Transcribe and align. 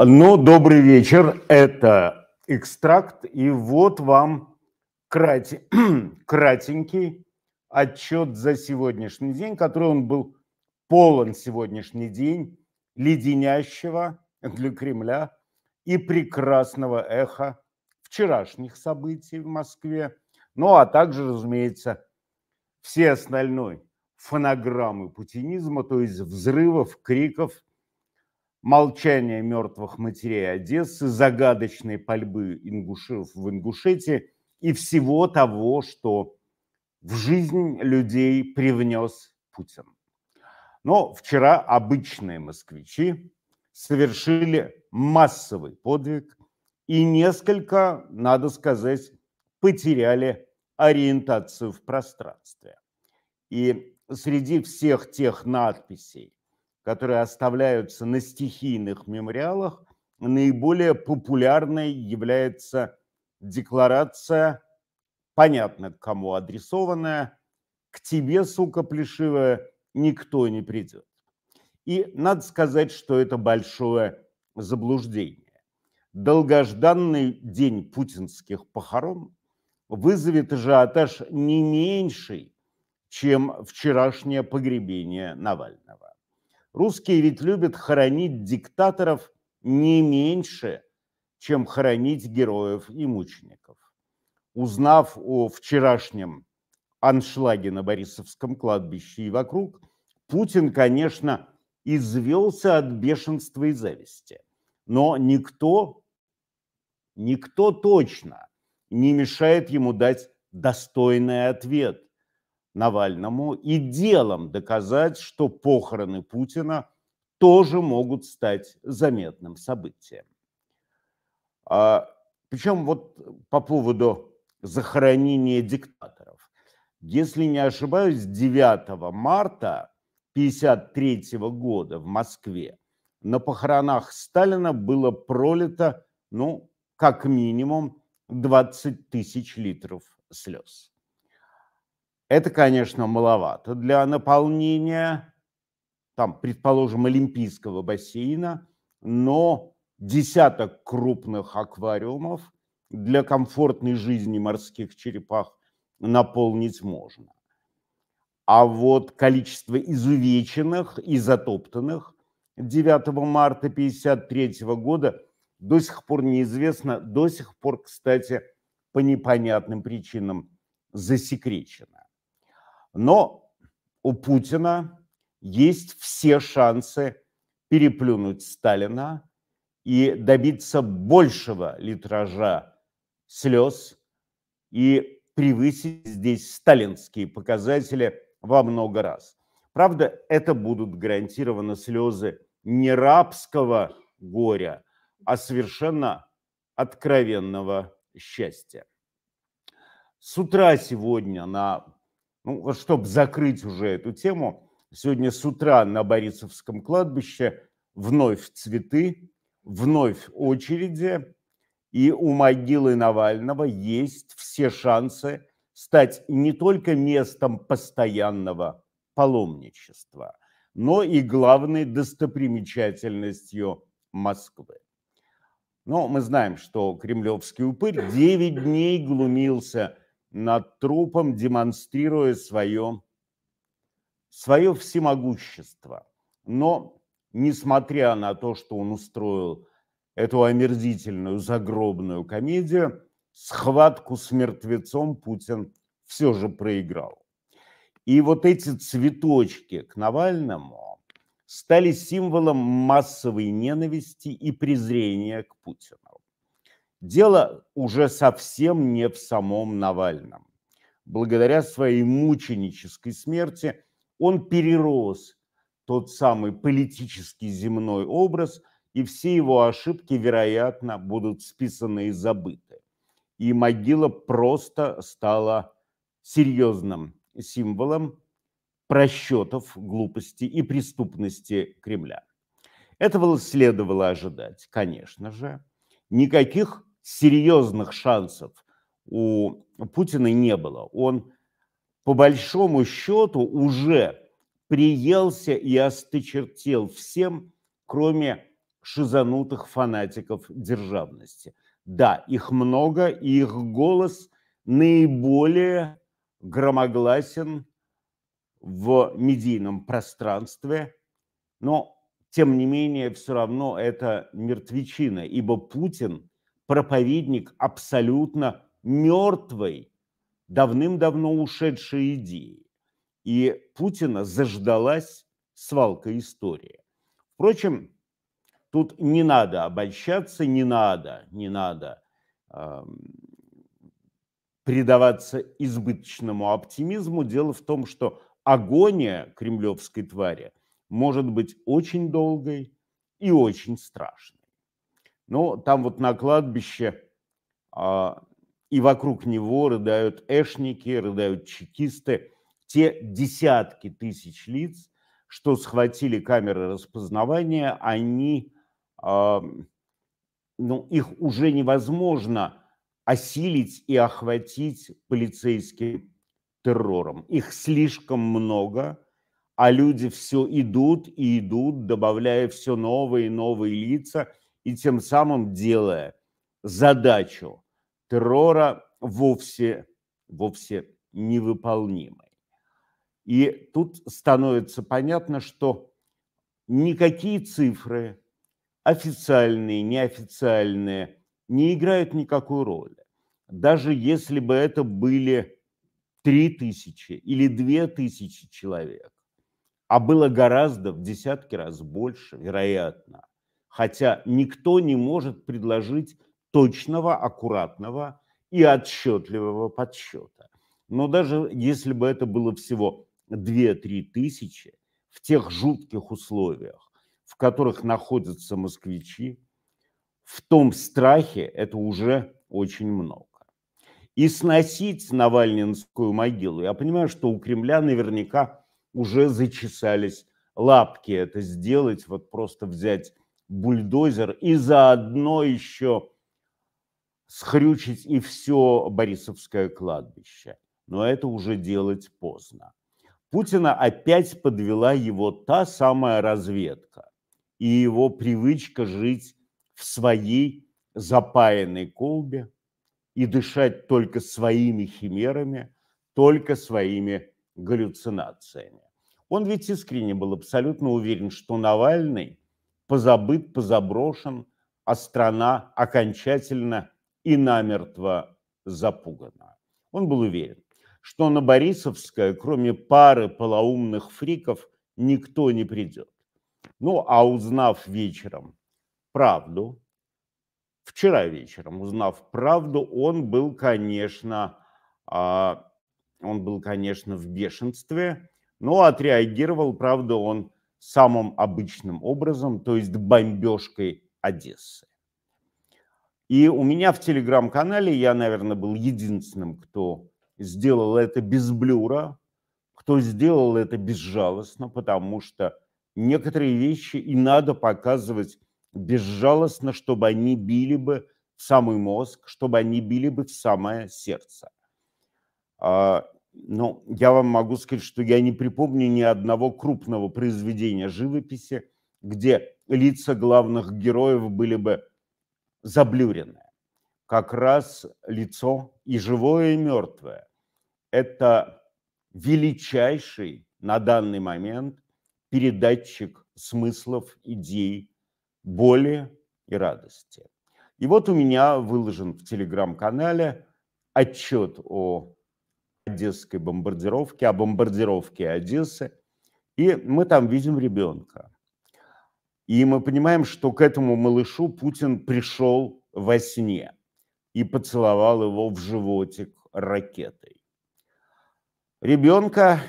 Ну, 0.00 0.36
добрый 0.36 0.80
вечер. 0.80 1.42
Это 1.48 2.30
экстракт. 2.46 3.24
И 3.24 3.50
вот 3.50 3.98
вам 3.98 4.56
крати... 5.08 5.66
кратенький 6.24 7.26
отчет 7.68 8.36
за 8.36 8.54
сегодняшний 8.54 9.32
день, 9.32 9.56
который 9.56 9.88
он 9.88 10.06
был 10.06 10.36
полон 10.86 11.34
сегодняшний 11.34 12.08
день 12.10 12.64
леденящего 12.94 14.24
для 14.40 14.70
Кремля 14.70 15.36
и 15.84 15.98
прекрасного 15.98 17.02
эха 17.02 17.60
вчерашних 18.02 18.76
событий 18.76 19.40
в 19.40 19.48
Москве, 19.48 20.14
ну 20.54 20.76
а 20.76 20.86
также, 20.86 21.28
разумеется, 21.28 22.06
все 22.82 23.10
остальной 23.10 23.82
фонограммы 24.14 25.10
путинизма, 25.10 25.82
то 25.82 26.00
есть 26.00 26.20
взрывов, 26.20 27.02
криков– 27.02 27.50
молчание 28.62 29.42
мертвых 29.42 29.98
матерей 29.98 30.52
Одессы, 30.52 31.08
загадочной 31.08 31.98
пальбы 31.98 32.60
ингушев 32.62 33.34
в 33.34 33.48
Ингушетии 33.48 34.30
и 34.60 34.72
всего 34.72 35.28
того, 35.28 35.82
что 35.82 36.36
в 37.00 37.14
жизнь 37.14 37.78
людей 37.80 38.52
привнес 38.54 39.32
Путин. 39.52 39.84
Но 40.84 41.14
вчера 41.14 41.60
обычные 41.60 42.38
москвичи 42.38 43.32
совершили 43.72 44.84
массовый 44.90 45.72
подвиг 45.72 46.36
и 46.86 47.04
несколько, 47.04 48.06
надо 48.10 48.48
сказать, 48.48 49.12
потеряли 49.60 50.48
ориентацию 50.76 51.72
в 51.72 51.82
пространстве. 51.82 52.78
И 53.50 53.96
среди 54.10 54.62
всех 54.62 55.10
тех 55.10 55.44
надписей, 55.44 56.32
которые 56.88 57.20
оставляются 57.20 58.06
на 58.06 58.18
стихийных 58.18 59.06
мемориалах, 59.06 59.84
наиболее 60.20 60.94
популярной 60.94 61.92
является 61.92 62.98
декларация, 63.40 64.62
понятно 65.34 65.92
кому 65.92 66.32
адресованная, 66.32 67.38
к 67.90 68.00
тебе, 68.00 68.42
сука 68.44 68.82
плешивая, 68.82 69.70
никто 69.92 70.48
не 70.48 70.62
придет. 70.62 71.04
И 71.84 72.10
надо 72.14 72.40
сказать, 72.40 72.90
что 72.90 73.18
это 73.18 73.36
большое 73.36 74.24
заблуждение. 74.56 75.60
Долгожданный 76.14 77.32
день 77.32 77.84
путинских 77.84 78.66
похорон 78.70 79.36
вызовет 79.90 80.54
ажиотаж 80.54 81.20
не 81.28 81.62
меньший, 81.62 82.54
чем 83.10 83.62
вчерашнее 83.66 84.42
погребение 84.42 85.34
Навального. 85.34 86.14
Русские 86.72 87.20
ведь 87.20 87.40
любят 87.40 87.76
хоронить 87.76 88.44
диктаторов 88.44 89.30
не 89.62 90.02
меньше, 90.02 90.82
чем 91.38 91.66
хоронить 91.66 92.26
героев 92.26 92.88
и 92.90 93.06
мучеников. 93.06 93.76
Узнав 94.54 95.16
о 95.16 95.48
вчерашнем 95.48 96.46
аншлаге 97.00 97.70
на 97.70 97.82
Борисовском 97.82 98.56
кладбище 98.56 99.24
и 99.24 99.30
вокруг, 99.30 99.80
Путин, 100.26 100.72
конечно, 100.72 101.48
извелся 101.84 102.78
от 102.78 102.86
бешенства 102.86 103.64
и 103.64 103.72
зависти. 103.72 104.40
Но 104.86 105.16
никто, 105.16 106.02
никто 107.14 107.72
точно 107.72 108.48
не 108.90 109.12
мешает 109.12 109.70
ему 109.70 109.92
дать 109.92 110.28
достойный 110.52 111.48
ответ 111.48 112.07
Навальному 112.78 113.54
и 113.54 113.78
делом 113.78 114.50
доказать, 114.50 115.18
что 115.18 115.48
похороны 115.48 116.22
Путина 116.22 116.88
тоже 117.38 117.80
могут 117.80 118.24
стать 118.24 118.76
заметным 118.82 119.56
событием. 119.56 120.24
А, 121.64 122.08
причем 122.48 122.84
вот 122.84 123.16
по 123.50 123.60
поводу 123.60 124.32
захоронения 124.62 125.60
диктаторов. 125.60 126.50
Если 127.00 127.44
не 127.44 127.58
ошибаюсь, 127.58 128.24
9 128.24 129.12
марта 129.12 129.92
1953 130.34 131.38
года 131.38 131.98
в 131.98 132.06
Москве 132.06 132.78
на 133.22 133.40
похоронах 133.40 134.12
Сталина 134.12 134.72
было 134.72 135.10
пролито, 135.10 136.06
ну, 136.30 136.70
как 136.96 137.24
минимум 137.24 138.02
20 138.28 139.10
тысяч 139.10 139.56
литров 139.56 140.02
слез. 140.30 140.87
Это, 142.28 142.50
конечно, 142.50 143.06
маловато 143.06 143.74
для 143.74 144.04
наполнения, 144.04 145.34
там, 146.14 146.38
предположим, 146.38 147.06
олимпийского 147.06 147.80
бассейна, 147.80 148.66
но 149.00 149.74
десяток 149.98 150.84
крупных 150.84 151.56
аквариумов 151.56 152.52
для 152.90 153.22
комфортной 153.22 153.94
жизни 153.94 154.38
морских 154.38 154.94
черепах 154.94 155.56
наполнить 156.00 156.82
можно. 156.82 157.32
А 158.44 158.66
вот 158.66 159.12
количество 159.12 159.76
изувеченных 159.76 160.98
и 160.98 161.18
затоптанных 161.18 162.14
9 162.56 163.06
марта 163.24 163.68
1953 163.68 164.66
года 164.74 165.20
до 165.58 165.80
сих 165.80 166.04
пор 166.04 166.22
неизвестно, 166.22 167.00
до 167.00 167.28
сих 167.28 167.56
пор, 167.58 167.82
кстати, 167.82 168.42
по 168.92 169.00
непонятным 169.00 169.82
причинам 169.82 170.50
засекречено. 170.92 171.97
Но 172.92 173.52
у 174.02 174.12
Путина 174.12 175.06
есть 175.40 175.98
все 175.98 176.40
шансы 176.40 177.20
переплюнуть 177.68 178.42
Сталина 178.42 179.28
и 179.84 180.14
добиться 180.14 180.82
большего 180.82 181.76
литража 181.78 182.74
слез 183.26 183.98
и 184.70 185.22
превысить 185.34 186.06
здесь 186.06 186.54
сталинские 186.54 187.26
показатели 187.26 188.20
во 188.40 188.62
много 188.62 189.02
раз. 189.02 189.38
Правда, 189.72 190.20
это 190.28 190.54
будут 190.54 190.96
гарантированно 190.96 191.76
слезы 191.76 192.40
не 192.64 192.92
рабского 192.92 193.96
горя, 194.18 194.82
а 195.24 195.36
совершенно 195.36 196.28
откровенного 196.74 197.94
счастья. 198.16 198.86
С 200.18 200.36
утра 200.36 200.76
сегодня 200.76 201.46
на 201.46 201.84
ну, 202.48 202.62
вот 202.62 202.78
чтобы 202.78 203.04
закрыть 203.04 203.62
уже 203.62 203.88
эту 203.88 204.12
тему, 204.12 204.66
сегодня 204.90 205.30
с 205.30 205.44
утра 205.44 205.84
на 205.84 206.02
Борисовском 206.02 206.80
кладбище 206.80 207.62
вновь 207.94 208.50
цветы, 208.54 209.30
вновь 209.64 210.30
очереди, 210.32 211.34
и 211.92 212.10
у 212.10 212.32
могилы 212.32 212.96
Навального 212.96 213.64
есть 213.64 214.32
все 214.34 214.70
шансы 214.70 215.46
стать 215.74 216.24
не 216.26 216.52
только 216.52 216.96
местом 216.96 217.58
постоянного 217.58 218.82
паломничества, 219.12 220.38
но 220.72 221.02
и 221.02 221.20
главной 221.20 221.84
достопримечательностью 221.84 223.84
Москвы. 224.10 224.78
Но 225.84 226.08
мы 226.08 226.22
знаем, 226.22 226.56
что 226.56 226.94
кремлевский 226.94 227.64
упырь 227.64 228.10
9 228.10 228.64
дней 228.64 229.04
глумился– 229.04 229.98
над 230.30 230.78
трупом, 230.78 231.34
демонстрируя 231.34 232.34
свое, 232.34 233.02
свое 234.28 234.74
всемогущество. 234.74 236.06
Но, 236.44 237.00
несмотря 237.32 238.14
на 238.14 238.34
то, 238.34 238.54
что 238.54 238.76
он 238.76 238.92
устроил 238.92 239.66
эту 240.14 240.42
омерзительную 240.42 241.38
загробную 241.38 242.24
комедию, 242.24 243.08
схватку 243.32 244.16
с 244.16 244.32
мертвецом 244.32 245.16
Путин 245.16 245.72
все 246.06 246.32
же 246.32 246.48
проиграл. 246.48 247.22
И 248.04 248.20
вот 248.20 248.46
эти 248.46 248.74
цветочки 248.74 249.82
к 249.82 249.96
Навальному 249.96 250.98
стали 251.44 251.92
символом 251.92 252.56
массовой 252.56 253.50
ненависти 253.50 254.28
и 254.28 254.50
презрения 254.50 255.42
к 255.42 255.54
Путину. 255.62 256.07
Дело 257.00 257.64
уже 257.74 258.08
совсем 258.08 258.92
не 258.92 259.08
в 259.08 259.16
самом 259.16 259.78
Навальном. 259.78 260.46
Благодаря 261.04 261.62
своей 261.62 262.02
мученической 262.02 263.12
смерти 263.12 263.84
он 264.18 264.48
перерос 264.48 265.36
тот 265.84 266.10
самый 266.10 266.52
политический 266.52 267.48
земной 267.48 268.04
образ, 268.04 268.60
и 268.94 269.04
все 269.04 269.34
его 269.34 269.64
ошибки, 269.64 270.14
вероятно, 270.14 270.98
будут 270.98 271.40
списаны 271.42 272.08
и 272.08 272.10
забыты. 272.10 272.80
И 273.38 273.52
могила 273.52 274.08
просто 274.08 275.00
стала 275.00 275.72
серьезным 276.22 277.14
символом 277.38 278.20
просчетов, 278.88 279.72
глупости 279.76 280.44
и 280.44 280.62
преступности 280.62 281.76
Кремля. 281.80 282.24
Этого 282.98 283.38
следовало 283.38 284.08
ожидать, 284.08 284.66
конечно 284.70 285.30
же. 285.30 285.64
Никаких 286.10 286.84
серьезных 287.08 287.92
шансов 287.92 288.52
у 289.06 289.62
Путина 289.94 290.30
не 290.30 290.56
было. 290.58 290.84
Он 290.92 291.32
по 292.04 292.12
большому 292.12 292.84
счету 292.84 293.40
уже 293.40 294.28
приелся 294.66 295.54
и 295.54 295.74
осточертел 295.78 296.88
всем, 296.88 297.52
кроме 297.86 298.44
шизанутых 298.82 299.68
фанатиков 299.68 300.44
державности. 300.50 301.54
Да, 301.86 302.16
их 302.28 302.50
много, 302.50 303.08
и 303.08 303.38
их 303.38 303.54
голос 303.54 304.28
наиболее 304.66 305.98
громогласен 306.40 307.66
в 308.60 309.14
медийном 309.16 309.86
пространстве, 309.86 310.94
но 311.60 311.96
тем 312.28 312.58
не 312.58 312.66
менее 312.66 313.10
все 313.14 313.32
равно 313.32 313.78
это 313.78 314.28
мертвечина, 314.34 315.20
ибо 315.20 315.56
Путин 315.56 316.27
проповедник 316.68 317.54
абсолютно 317.58 318.62
мертвой, 318.82 319.90
давным-давно 320.48 321.32
ушедшей 321.34 322.14
идеи. 322.14 322.66
И 323.24 323.60
Путина 323.74 324.24
заждалась 324.24 325.26
свалка 325.54 326.16
истории. 326.16 326.80
Впрочем, 327.34 327.90
тут 328.70 329.00
не 329.00 329.22
надо 329.22 329.64
обольщаться, 329.64 330.44
не 330.44 330.62
надо, 330.62 331.26
не 331.30 331.48
надо 331.48 332.02
э, 332.52 332.84
предаваться 334.64 335.38
избыточному 335.38 336.52
оптимизму. 336.52 337.24
Дело 337.24 337.54
в 337.54 337.62
том, 337.62 337.86
что 337.86 338.22
агония 338.44 339.32
кремлевской 339.36 340.02
твари 340.02 340.52
может 340.90 341.26
быть 341.30 341.56
очень 341.64 342.10
долгой 342.10 342.76
и 343.18 343.30
очень 343.30 343.78
страшной. 343.78 344.37
Но 345.28 345.56
там 345.56 345.84
вот 345.84 346.00
на 346.00 346.14
кладбище 346.14 347.04
а, 347.70 348.22
и 348.70 348.80
вокруг 348.80 349.26
него 349.26 349.68
рыдают 349.68 350.24
эшники, 350.28 350.90
рыдают 350.90 351.46
чекисты, 351.46 352.32
те 352.66 352.98
десятки 353.02 353.90
тысяч 353.90 354.46
лиц, 354.46 354.90
что 355.26 355.56
схватили 355.56 356.20
камеры 356.20 356.72
распознавания, 356.72 357.78
они, 357.80 358.52
а, 359.00 359.42
ну, 360.58 360.86
их 360.90 361.12
уже 361.20 361.52
невозможно 361.52 362.62
осилить 363.04 363.84
и 363.86 363.96
охватить 363.96 364.90
полицейским 365.08 366.12
террором. 366.62 367.22
Их 367.28 367.52
слишком 367.52 368.20
много, 368.20 369.02
а 369.56 369.70
люди 369.70 370.08
все 370.08 370.46
идут 370.50 371.08
и 371.16 371.38
идут, 371.38 371.86
добавляя 371.86 372.48
все 372.48 372.76
новые 372.76 373.26
и 373.26 373.30
новые 373.30 373.74
лица, 373.74 374.28
и 374.64 374.76
тем 374.76 375.00
самым 375.00 375.54
делая 375.54 376.14
задачу 376.62 377.64
террора 378.08 378.84
вовсе, 379.00 379.86
вовсе 380.28 380.88
невыполнимой. 381.12 382.32
И 383.24 383.50
тут 383.74 383.96
становится 384.06 384.82
понятно, 384.82 385.40
что 385.40 385.92
никакие 386.66 387.40
цифры, 387.40 388.20
официальные, 388.84 389.82
неофициальные, 389.82 391.22
не 391.48 391.74
играют 391.74 392.14
никакой 392.14 392.64
роли. 392.64 392.96
Даже 393.48 393.92
если 393.94 394.40
бы 394.40 394.54
это 394.54 394.82
были 394.82 395.58
три 396.22 396.50
тысячи 396.50 397.12
или 397.12 397.48
две 397.48 397.86
тысячи 397.86 398.48
человек, 398.48 399.10
а 399.88 400.00
было 400.00 400.28
гораздо 400.28 400.92
в 400.92 401.02
десятки 401.02 401.54
раз 401.54 401.80
больше, 401.80 402.36
вероятно. 402.36 403.27
Хотя 403.78 404.22
никто 404.24 404.80
не 404.80 404.96
может 404.96 405.46
предложить 405.46 406.16
точного, 406.50 407.14
аккуратного 407.14 408.20
и 408.50 408.64
отчетливого 408.64 409.68
подсчета. 409.68 410.48
Но 410.88 411.06
даже 411.06 411.48
если 411.52 411.92
бы 411.92 412.08
это 412.08 412.26
было 412.26 412.52
всего 412.56 413.06
2-3 413.30 414.02
тысячи 414.12 414.74
в 415.10 415.20
тех 415.20 415.52
жутких 415.52 416.10
условиях, 416.10 416.90
в 417.24 417.36
которых 417.36 417.84
находятся 417.84 418.56
москвичи, 418.56 419.38
в 420.24 420.42
том 420.42 420.72
страхе 420.72 421.42
это 421.42 421.76
уже 421.76 422.34
очень 422.48 422.90
много. 422.90 423.28
И 424.16 424.28
сносить 424.28 425.12
Навальнинскую 425.12 426.12
могилу, 426.12 426.62
я 426.62 426.74
понимаю, 426.74 427.06
что 427.08 427.30
у 427.30 427.38
Кремля 427.38 427.80
наверняка 427.80 428.66
уже 428.92 429.28
зачесались 429.28 430.26
лапки 430.56 431.12
это 431.12 431.40
сделать, 431.40 432.08
вот 432.08 432.32
просто 432.32 432.66
взять 432.66 433.12
бульдозер 433.48 434.32
и 434.32 434.54
заодно 434.54 435.42
еще 435.42 436.10
схрючить 437.26 438.06
и 438.06 438.20
все 438.20 438.88
Борисовское 438.90 439.68
кладбище. 439.68 440.56
Но 440.86 441.04
это 441.06 441.26
уже 441.26 441.56
делать 441.56 442.10
поздно. 442.18 442.72
Путина 443.30 443.74
опять 443.74 444.40
подвела 444.40 444.92
его 444.92 445.30
та 445.30 445.66
самая 445.66 446.22
разведка 446.22 447.10
и 447.58 447.66
его 447.66 448.08
привычка 448.08 448.86
жить 448.86 449.36
в 449.74 449.84
своей 449.84 450.66
запаянной 450.94 451.90
колбе 451.90 452.50
и 453.14 453.26
дышать 453.26 453.86
только 453.86 454.20
своими 454.20 454.86
химерами, 454.86 455.74
только 456.14 456.56
своими 456.56 457.30
галлюцинациями. 457.54 458.80
Он 459.28 459.44
ведь 459.44 459.68
искренне 459.68 460.14
был 460.14 460.32
абсолютно 460.32 460.90
уверен, 460.90 461.30
что 461.30 461.58
Навальный 461.58 462.38
позабыт, 462.88 463.52
позаброшен, 463.52 464.46
а 464.84 464.94
страна 464.94 465.72
окончательно 465.76 466.90
и 467.22 467.36
намертво 467.36 468.36
запугана. 468.64 469.56
Он 469.92 470.08
был 470.08 470.20
уверен, 470.20 470.62
что 471.00 471.30
на 471.30 471.40
Борисовское, 471.40 472.34
кроме 472.34 472.74
пары 472.74 473.28
полоумных 473.28 474.10
фриков, 474.10 474.66
никто 474.96 475.50
не 475.50 475.64
придет. 475.64 476.08
Ну, 476.80 477.04
а 477.06 477.26
узнав 477.26 477.86
вечером 477.86 478.56
правду, 479.12 479.80
вчера 480.84 481.26
вечером 481.26 481.80
узнав 481.82 482.30
правду, 482.30 482.82
он 482.82 483.26
был, 483.26 483.54
конечно, 483.54 484.58
а, 485.06 485.70
он 486.20 486.44
был, 486.44 486.60
конечно, 486.60 487.16
в 487.16 487.26
бешенстве, 487.26 488.30
но 488.60 488.82
отреагировал, 488.82 489.74
правда, 489.74 490.16
он 490.16 490.50
самым 490.78 491.34
обычным 491.36 492.02
образом, 492.02 492.60
то 492.60 492.76
есть 492.76 492.94
бомбежкой 492.96 494.04
Одессы. 494.20 494.86
И 496.28 496.48
у 496.48 496.62
меня 496.62 496.92
в 496.92 497.00
телеграм-канале 497.00 497.94
я, 497.94 498.14
наверное, 498.14 498.56
был 498.56 498.74
единственным, 498.74 499.58
кто 499.58 500.10
сделал 500.38 500.96
это 500.96 501.20
без 501.20 501.50
блюра, 501.50 502.18
кто 502.74 503.00
сделал 503.00 503.56
это 503.56 503.76
безжалостно, 503.76 504.68
потому 504.68 505.20
что 505.20 505.58
некоторые 505.94 506.56
вещи 506.56 506.96
и 506.96 507.16
надо 507.16 507.54
показывать 507.54 508.38
безжалостно, 508.72 509.72
чтобы 509.72 510.06
они 510.06 510.36
били 510.36 510.76
бы 510.76 511.08
в 511.36 511.42
самый 511.42 511.76
мозг, 511.76 512.20
чтобы 512.26 512.58
они 512.58 512.80
били 512.80 513.08
бы 513.08 513.24
в 513.24 513.30
самое 513.30 513.88
сердце. 513.88 514.50
Ну, 516.32 516.84
я 516.86 517.12
вам 517.12 517.26
могу 517.26 517.56
сказать, 517.56 517.84
что 517.84 518.02
я 518.02 518.20
не 518.20 518.32
припомню 518.32 518.88
ни 518.88 519.02
одного 519.02 519.50
крупного 519.50 520.08
произведения 520.08 520.88
живописи, 520.88 521.68
где 522.02 522.54
лица 522.68 523.14
главных 523.14 523.72
героев 523.72 524.30
были 524.30 524.56
бы 524.56 524.84
заблюрены. 525.62 526.40
Как 527.06 527.32
раз 527.32 527.86
лицо 528.06 528.74
и 528.84 528.98
живое, 528.98 529.54
и 529.54 529.56
мертвое– 529.56 530.28
это 530.90 531.62
величайший 532.12 533.46
на 533.60 533.78
данный 533.78 534.20
момент 534.20 534.78
передатчик 535.30 536.26
смыслов, 536.34 537.16
идей, 537.24 537.90
боли 538.42 539.10
и 539.46 539.56
радости. 539.56 540.24
И 540.78 540.86
вот 540.86 541.08
у 541.08 541.14
меня 541.14 541.58
выложен 541.58 542.12
в 542.12 542.24
телеграм-канале 542.24 543.46
отчет 543.94 544.58
о 544.64 545.14
одесской 545.88 546.38
бомбардировки, 546.38 547.24
о 547.24 547.32
бомбардировке 547.32 548.28
Одессы. 548.28 548.92
И 549.56 549.74
мы 549.74 550.04
там 550.04 550.28
видим 550.28 550.58
ребенка. 550.58 551.30
И 552.46 552.64
мы 552.64 552.80
понимаем, 552.80 553.24
что 553.24 553.52
к 553.52 553.60
этому 553.60 553.96
малышу 553.96 554.48
Путин 554.48 555.04
пришел 555.04 555.82
во 555.92 556.18
сне 556.18 556.72
и 557.34 557.44
поцеловал 557.44 558.22
его 558.22 558.48
в 558.48 558.58
животик 558.58 559.36
ракетой. 559.52 560.42
Ребенка, 561.80 562.60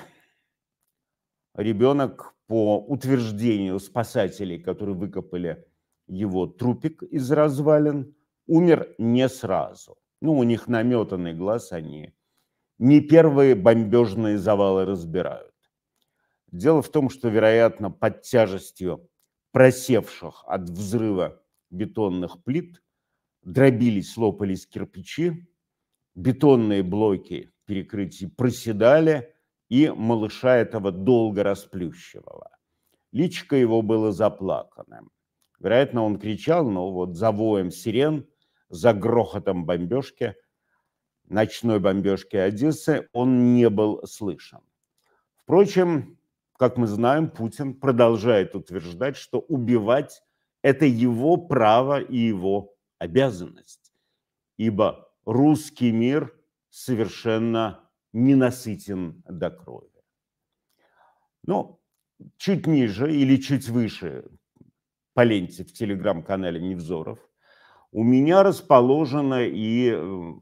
ребенок 1.56 2.36
по 2.48 2.80
утверждению 2.80 3.80
спасателей, 3.80 4.60
которые 4.60 4.96
выкопали 4.96 5.66
его 6.08 6.48
трупик 6.48 7.04
из 7.04 7.32
развалин, 7.32 8.16
умер 8.48 8.96
не 8.98 9.30
сразу. 9.30 9.98
Ну, 10.22 10.34
у 10.34 10.44
них 10.44 10.68
наметанный 10.68 11.34
глаз, 11.34 11.72
они 11.72 12.14
не 12.80 13.02
первые 13.02 13.56
бомбежные 13.56 14.38
завалы 14.38 14.86
разбирают. 14.86 15.54
Дело 16.52 16.82
в 16.82 16.90
том, 16.90 17.10
что, 17.10 17.28
вероятно, 17.28 17.92
под 17.92 18.24
тяжестью 18.24 19.08
просевших 19.52 20.44
от 20.48 20.70
взрыва 20.70 21.44
бетонных 21.70 22.44
плит 22.44 22.82
дробились, 23.44 24.18
лопались 24.18 24.66
кирпичи, 24.66 25.48
бетонные 26.16 26.82
блоки 26.82 27.52
перекрытий 27.66 28.28
проседали, 28.28 29.36
и 29.70 29.90
малыша 29.90 30.56
этого 30.56 30.92
долго 30.92 31.44
расплющивало. 31.44 32.50
Личко 33.12 33.56
его 33.56 33.84
было 33.84 34.12
заплаканным. 34.12 35.12
Вероятно, 35.60 36.04
он 36.04 36.18
кричал, 36.18 36.68
но 36.68 36.92
вот 36.92 37.16
за 37.16 37.32
воем 37.32 37.70
сирен, 37.70 38.28
за 38.70 38.94
грохотом 38.94 39.66
бомбежки, 39.66 40.36
ночной 41.30 41.80
бомбежки 41.80 42.36
Одессы 42.36 43.08
он 43.14 43.54
не 43.54 43.70
был 43.70 44.06
слышен. 44.06 44.62
Впрочем, 45.38 46.18
как 46.58 46.78
мы 46.78 46.88
знаем, 46.88 47.30
Путин 47.30 47.74
продолжает 47.74 48.56
утверждать, 48.56 49.16
что 49.16 49.40
убивать– 49.40 50.22
это 50.62 50.86
его 50.86 51.38
право 51.38 52.02
и 52.02 52.18
его 52.18 52.76
обязанность, 52.98 53.94
ибо 54.58 55.10
русский 55.26 55.92
мир 55.92 56.36
совершенно 56.70 57.90
ненасытен 58.12 59.24
до 59.28 59.50
крови. 59.52 59.90
Но 61.44 61.80
чуть 62.38 62.68
ниже 62.68 63.16
или 63.16 63.38
чуть 63.38 63.70
выше 63.70 64.30
по 65.14 65.24
ленте 65.24 65.64
в 65.64 65.72
телеграм-канале 65.74 66.60
Невзоров 66.62 67.20
у 67.92 68.04
меня 68.04 68.44
расположено 68.44 69.46
и, 69.46 69.92
э, 69.92 70.34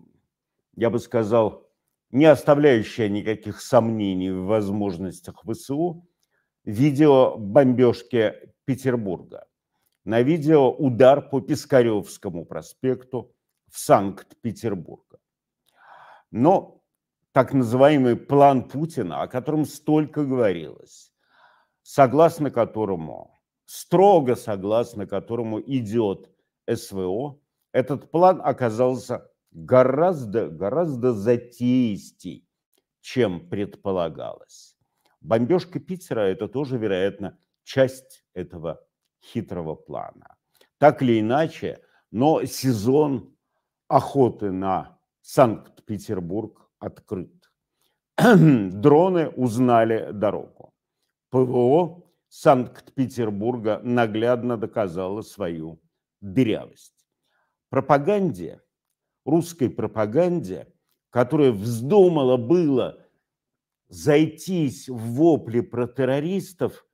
я 0.77 0.89
бы 0.91 0.99
сказал, 0.99 1.67
не 2.11 2.25
оставляющее 2.25 3.09
никаких 3.09 3.59
сомнений 3.59 4.29
в 4.29 4.45
возможностях 4.45 5.43
ВСУ, 5.43 6.07
видео 6.63 7.35
бомбежки 7.37 8.53
Петербурга. 8.63 9.47
На 10.05 10.21
видео 10.21 10.71
удар 10.71 11.27
по 11.29 11.41
Пискаревскому 11.41 12.45
проспекту 12.45 13.35
в 13.69 13.79
Санкт-Петербурге. 13.79 15.17
Но 16.31 16.83
так 17.33 17.53
называемый 17.53 18.15
план 18.15 18.69
Путина, 18.69 19.23
о 19.23 19.27
котором 19.27 19.65
столько 19.65 20.23
говорилось, 20.23 21.11
согласно 21.81 22.51
которому, 22.51 23.39
строго 23.65 24.35
согласно 24.35 25.07
которому 25.07 25.59
идет 25.59 26.29
СВО, 26.69 27.39
этот 27.71 28.11
план 28.11 28.41
оказался 28.43 29.29
гораздо, 29.51 30.49
гораздо 30.49 31.13
затеистей, 31.13 32.47
чем 33.01 33.49
предполагалось. 33.49 34.77
Бомбежка 35.21 35.79
Питера– 35.79 36.19
это 36.21 36.47
тоже, 36.47 36.77
вероятно, 36.77 37.37
часть 37.63 38.25
этого 38.33 38.79
хитрого 39.23 39.75
плана. 39.75 40.37
Так 40.77 41.01
или 41.01 41.19
иначе, 41.19 41.81
но 42.11 42.45
сезон 42.45 43.35
охоты 43.87 44.51
на 44.51 44.99
Санкт-Петербург 45.21 46.69
открыт. 46.79 47.33
Дроны 48.17 49.29
узнали 49.29 50.11
дорогу. 50.11 50.73
ПВО 51.29 52.03
Санкт-Петербурга 52.29 53.79
наглядно 53.83 54.57
доказало 54.57 55.21
свою 55.21 55.81
дырявость. 56.21 57.05
Пропаганде, 57.69 58.61
русской 59.27 59.69
пропаганде, 59.69 60.73
которая 61.09 61.51
вздумала 61.51 62.37
было 62.37 63.05
зайтись 63.89 64.89
в 64.89 64.97
вопли 64.97 65.61
про 65.61 65.87
террористов, 65.87 66.85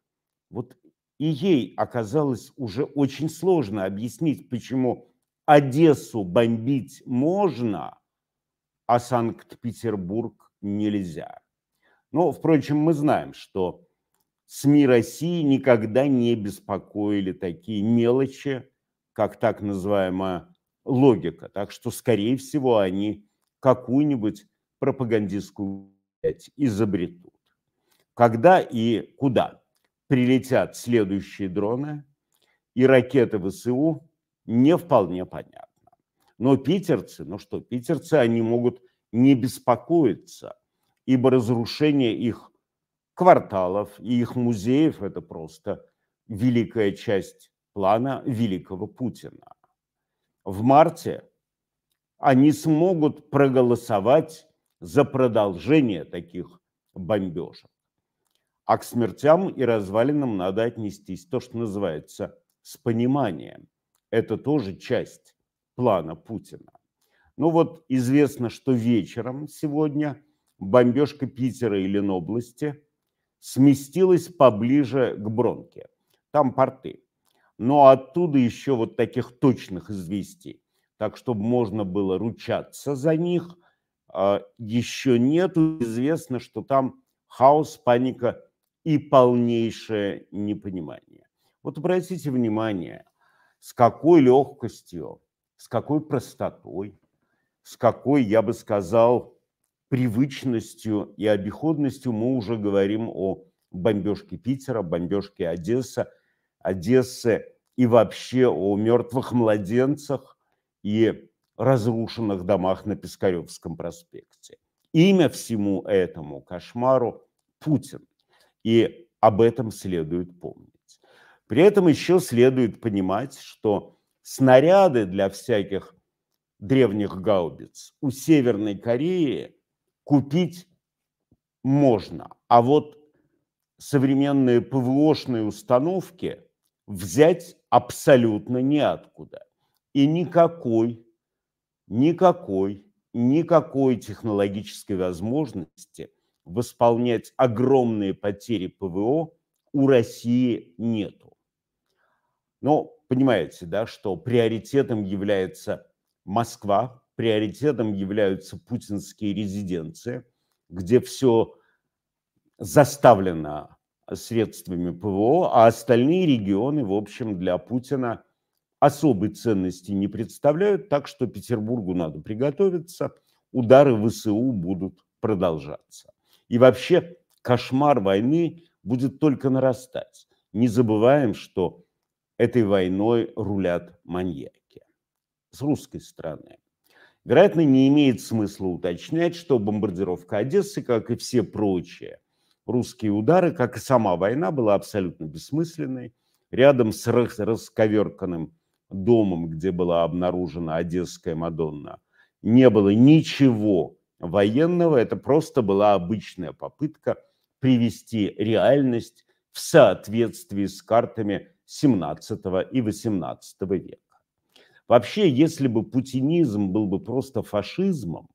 вот 0.50 0.78
и 1.18 1.26
ей 1.26 1.74
оказалось 1.78 2.52
уже 2.56 2.84
очень 2.84 3.30
сложно 3.30 3.86
объяснить, 3.86 4.50
почему 4.50 5.10
Одессу 5.46 6.24
бомбить 6.24 7.04
можно, 7.06 8.00
а 8.88 9.00
Санкт-Петербург 9.00 10.52
нельзя. 10.62 11.42
Но, 12.12 12.32
впрочем, 12.32 12.78
мы 12.78 12.94
знаем, 12.94 13.34
что 13.34 13.86
СМИ 14.46 14.86
России 14.86 15.42
никогда 15.42 16.08
не 16.08 16.36
беспокоили 16.36 17.34
такие 17.34 17.84
мелочи, 17.84 18.70
как 19.14 19.40
так 19.40 19.62
называемая 19.62 20.53
логика. 20.86 21.50
Так 21.50 21.72
что, 21.72 21.92
скорее 21.92 22.38
всего, 22.38 22.78
они 22.78 23.26
какую-нибудь 23.60 24.46
пропагандистскую 24.80 25.94
изобретут. 26.58 27.34
Когда 28.14 28.60
и 28.62 29.02
куда 29.18 29.62
прилетят 30.08 30.76
следующие 30.76 31.50
дроны 31.50 32.06
и 32.76 32.86
ракеты 32.86 33.40
ВСУ, 33.40 34.10
не 34.46 34.78
вполне 34.78 35.26
понятно. 35.26 35.92
Но 36.38 36.58
питерцы, 36.58 37.24
ну 37.24 37.38
что, 37.40 37.62
питерцы, 37.62 38.16
они 38.16 38.42
могут 38.42 38.82
не 39.12 39.36
беспокоиться, 39.36 40.58
ибо 41.06 41.32
разрушение 41.32 42.16
их 42.16 42.52
кварталов 43.14 44.00
и 44.00 44.20
их 44.20 44.36
музеев– 44.36 45.02
это 45.02 45.22
просто 45.22 45.86
великая 46.28 46.92
часть 46.92 47.52
плана 47.74 48.24
великого 48.26 48.88
Путина. 48.88 49.56
В 50.46 50.62
марте 50.62 51.30
они 52.18 52.52
смогут 52.52 53.30
проголосовать 53.30 54.48
за 54.80 55.06
продолжение 55.06 56.04
таких 56.04 56.60
бомбежек. 56.94 57.70
А 58.66 58.78
к 58.78 58.84
смертям 58.84 59.50
и 59.50 59.64
развалинам 59.64 60.38
надо 60.38 60.64
отнестись 60.64 61.26
то, 61.26 61.40
что 61.40 61.58
называется 61.58 62.38
с 62.62 62.78
пониманием. 62.78 63.68
Это 64.10 64.38
тоже 64.38 64.76
часть 64.76 65.36
плана 65.76 66.16
Путина. 66.16 66.72
Ну 67.38 67.50
вот 67.50 67.84
известно, 67.90 68.50
что 68.50 68.72
вечером 68.72 69.48
сегодня 69.48 70.22
бомбежка 70.60 71.26
Питера 71.26 71.80
и 71.82 71.88
Ленобласти 71.88 72.82
сместилась 73.40 74.28
поближе 74.28 75.16
к 75.18 75.30
Бронке. 75.30 75.88
Там 76.32 76.54
порты. 76.54 77.03
Но 77.64 77.88
оттуда 77.88 78.38
еще 78.40 78.76
вот 78.76 78.98
таких 78.98 79.40
точных 79.40 79.90
известий, 79.90 80.62
так 80.98 81.16
чтобы 81.16 81.44
можно 81.44 81.86
было 81.86 82.18
ручаться 82.18 82.94
за 82.94 83.16
них, 83.16 83.58
а, 84.10 84.42
еще 84.58 85.18
нет. 85.18 85.58
Известно, 85.58 86.42
что 86.42 86.62
там 86.62 87.02
хаос, 87.28 87.78
паника 87.78 88.44
и 88.84 88.98
полнейшее 88.98 90.28
непонимание. 90.32 91.26
Вот 91.64 91.78
обратите 91.78 92.32
внимание, 92.32 93.06
с 93.62 93.72
какой 93.74 94.20
легкостью, 94.20 95.22
с 95.56 95.70
какой 95.70 96.06
простотой, 96.06 97.00
с 97.62 97.78
какой, 97.78 98.24
я 98.24 98.42
бы 98.42 98.52
сказал, 98.52 99.38
привычностью 99.88 101.14
и 101.16 101.26
обиходностью 101.28 102.12
мы 102.12 102.36
уже 102.36 102.58
говорим 102.58 103.08
о 103.08 103.46
бомбежке 103.72 104.36
Питера, 104.36 104.82
бомбежке 104.82 105.48
Одессы, 105.48 106.08
Одессы 106.60 107.53
и 107.76 107.86
вообще 107.86 108.48
о 108.48 108.76
мертвых 108.78 109.32
младенцах 109.32 110.38
и 110.84 111.30
разрушенных 111.58 112.46
домах 112.46 112.86
на 112.86 112.96
Пискаревском 112.96 113.78
проспекте. 113.78 114.58
Имя 114.92 115.30
всему 115.30 115.82
этому 115.84 116.42
кошмару– 116.42 117.24
Путин. 117.60 118.06
И 118.64 119.08
об 119.20 119.42
этом 119.42 119.72
следует 119.72 120.40
помнить. 120.40 120.70
При 121.48 121.64
этом 121.64 121.88
еще 121.88 122.20
следует 122.20 122.82
понимать, 122.82 123.38
что 123.40 123.98
снаряды 124.22 125.06
для 125.06 125.30
всяких 125.30 125.96
древних 126.60 127.22
гаубиц 127.22 127.96
у 128.02 128.10
Северной 128.10 128.78
Кореи 128.78 129.56
купить 130.04 130.68
можно, 131.64 132.30
а 132.48 132.62
вот 132.62 132.98
современные 133.78 134.62
ПВОшные 134.62 135.44
установки 135.44 136.42
взять 136.88 137.58
абсолютно 137.74 138.60
неоткуда. 138.60 139.48
И 139.94 140.06
никакой, 140.06 141.04
никакой, 141.88 142.86
никакой 143.14 143.96
технологической 143.96 144.96
возможности 144.96 146.12
восполнять 146.46 147.34
огромные 147.36 148.14
потери 148.14 148.68
ПВО 148.68 149.34
у 149.72 149.88
России 149.88 150.76
нету. 150.78 151.36
Но 152.62 152.96
понимаете, 153.08 153.66
да, 153.66 153.88
что 153.88 154.18
приоритетом 154.18 155.04
является 155.04 155.88
Москва, 156.26 157.02
приоритетом 157.16 157.94
являются 157.94 158.60
путинские 158.60 159.34
резиденции, 159.34 160.24
где 160.70 161.00
все 161.00 161.56
заставлено 162.60 163.78
средствами 164.16 164.92
ПВО, 164.92 165.50
а 165.54 165.68
остальные 165.68 166.26
регионы, 166.26 166.86
в 166.86 166.94
общем, 166.94 167.38
для 167.38 167.58
Путина 167.58 168.24
особой 168.80 169.30
ценности 169.30 169.92
не 169.92 170.08
представляют, 170.08 170.90
так 170.90 171.08
что 171.08 171.28
Петербургу 171.28 171.94
надо 171.94 172.20
приготовиться, 172.20 173.14
удары 173.52 173.96
ВСУ 174.08 174.52
будут 174.52 175.00
продолжаться. 175.22 176.12
И 176.50 176.58
вообще 176.58 177.18
кошмар 177.42 178.00
войны 178.00 178.64
будет 178.84 179.20
только 179.20 179.50
нарастать. 179.50 180.28
Не 180.52 180.68
забываем, 180.68 181.34
что 181.34 181.84
этой 182.38 182.64
войной 182.64 183.32
рулят 183.36 184.00
маньяки 184.04 184.82
с 185.52 185.62
русской 185.62 186.02
стороны. 186.02 186.58
Вероятно, 187.24 187.62
не 187.62 187.88
имеет 187.88 188.20
смысла 188.20 188.68
уточнять, 188.68 189.36
что 189.36 189.60
бомбардировка 189.60 190.40
Одессы, 190.40 190.82
как 190.82 191.10
и 191.10 191.16
все 191.16 191.42
прочие 191.44 192.20
русские 192.66 193.12
удары, 193.12 193.52
как 193.52 193.78
и 193.78 193.80
сама 193.80 194.16
война, 194.16 194.52
была 194.52 194.76
абсолютно 194.76 195.26
бессмысленной. 195.26 196.14
рядом 196.52 196.92
с 196.92 197.08
расковерканным 197.08 198.54
домом, 198.92 199.50
где 199.50 199.72
была 199.72 200.04
обнаружена 200.04 200.76
Одесская 200.76 201.36
Мадонна, 201.36 202.00
не 202.44 202.70
было 202.70 202.90
ничего 202.90 203.98
военного, 204.20 204.98
это 204.98 205.16
просто 205.16 205.62
была 205.62 205.94
обычная 205.96 206.54
попытка 206.54 207.18
привести 207.60 208.36
реальность 208.38 209.26
в 209.52 209.60
соответствии 209.60 210.66
с 210.66 210.82
картами 210.84 211.50
17 211.66 212.40
и 212.72 212.82
18 212.82 213.62
века. 213.62 213.98
Вообще, 214.88 215.30
если 215.30 215.68
бы 215.68 215.84
путинизм 215.84 216.70
был 216.70 216.88
бы 216.88 217.00
просто 217.00 217.42
фашизмом, 217.42 218.28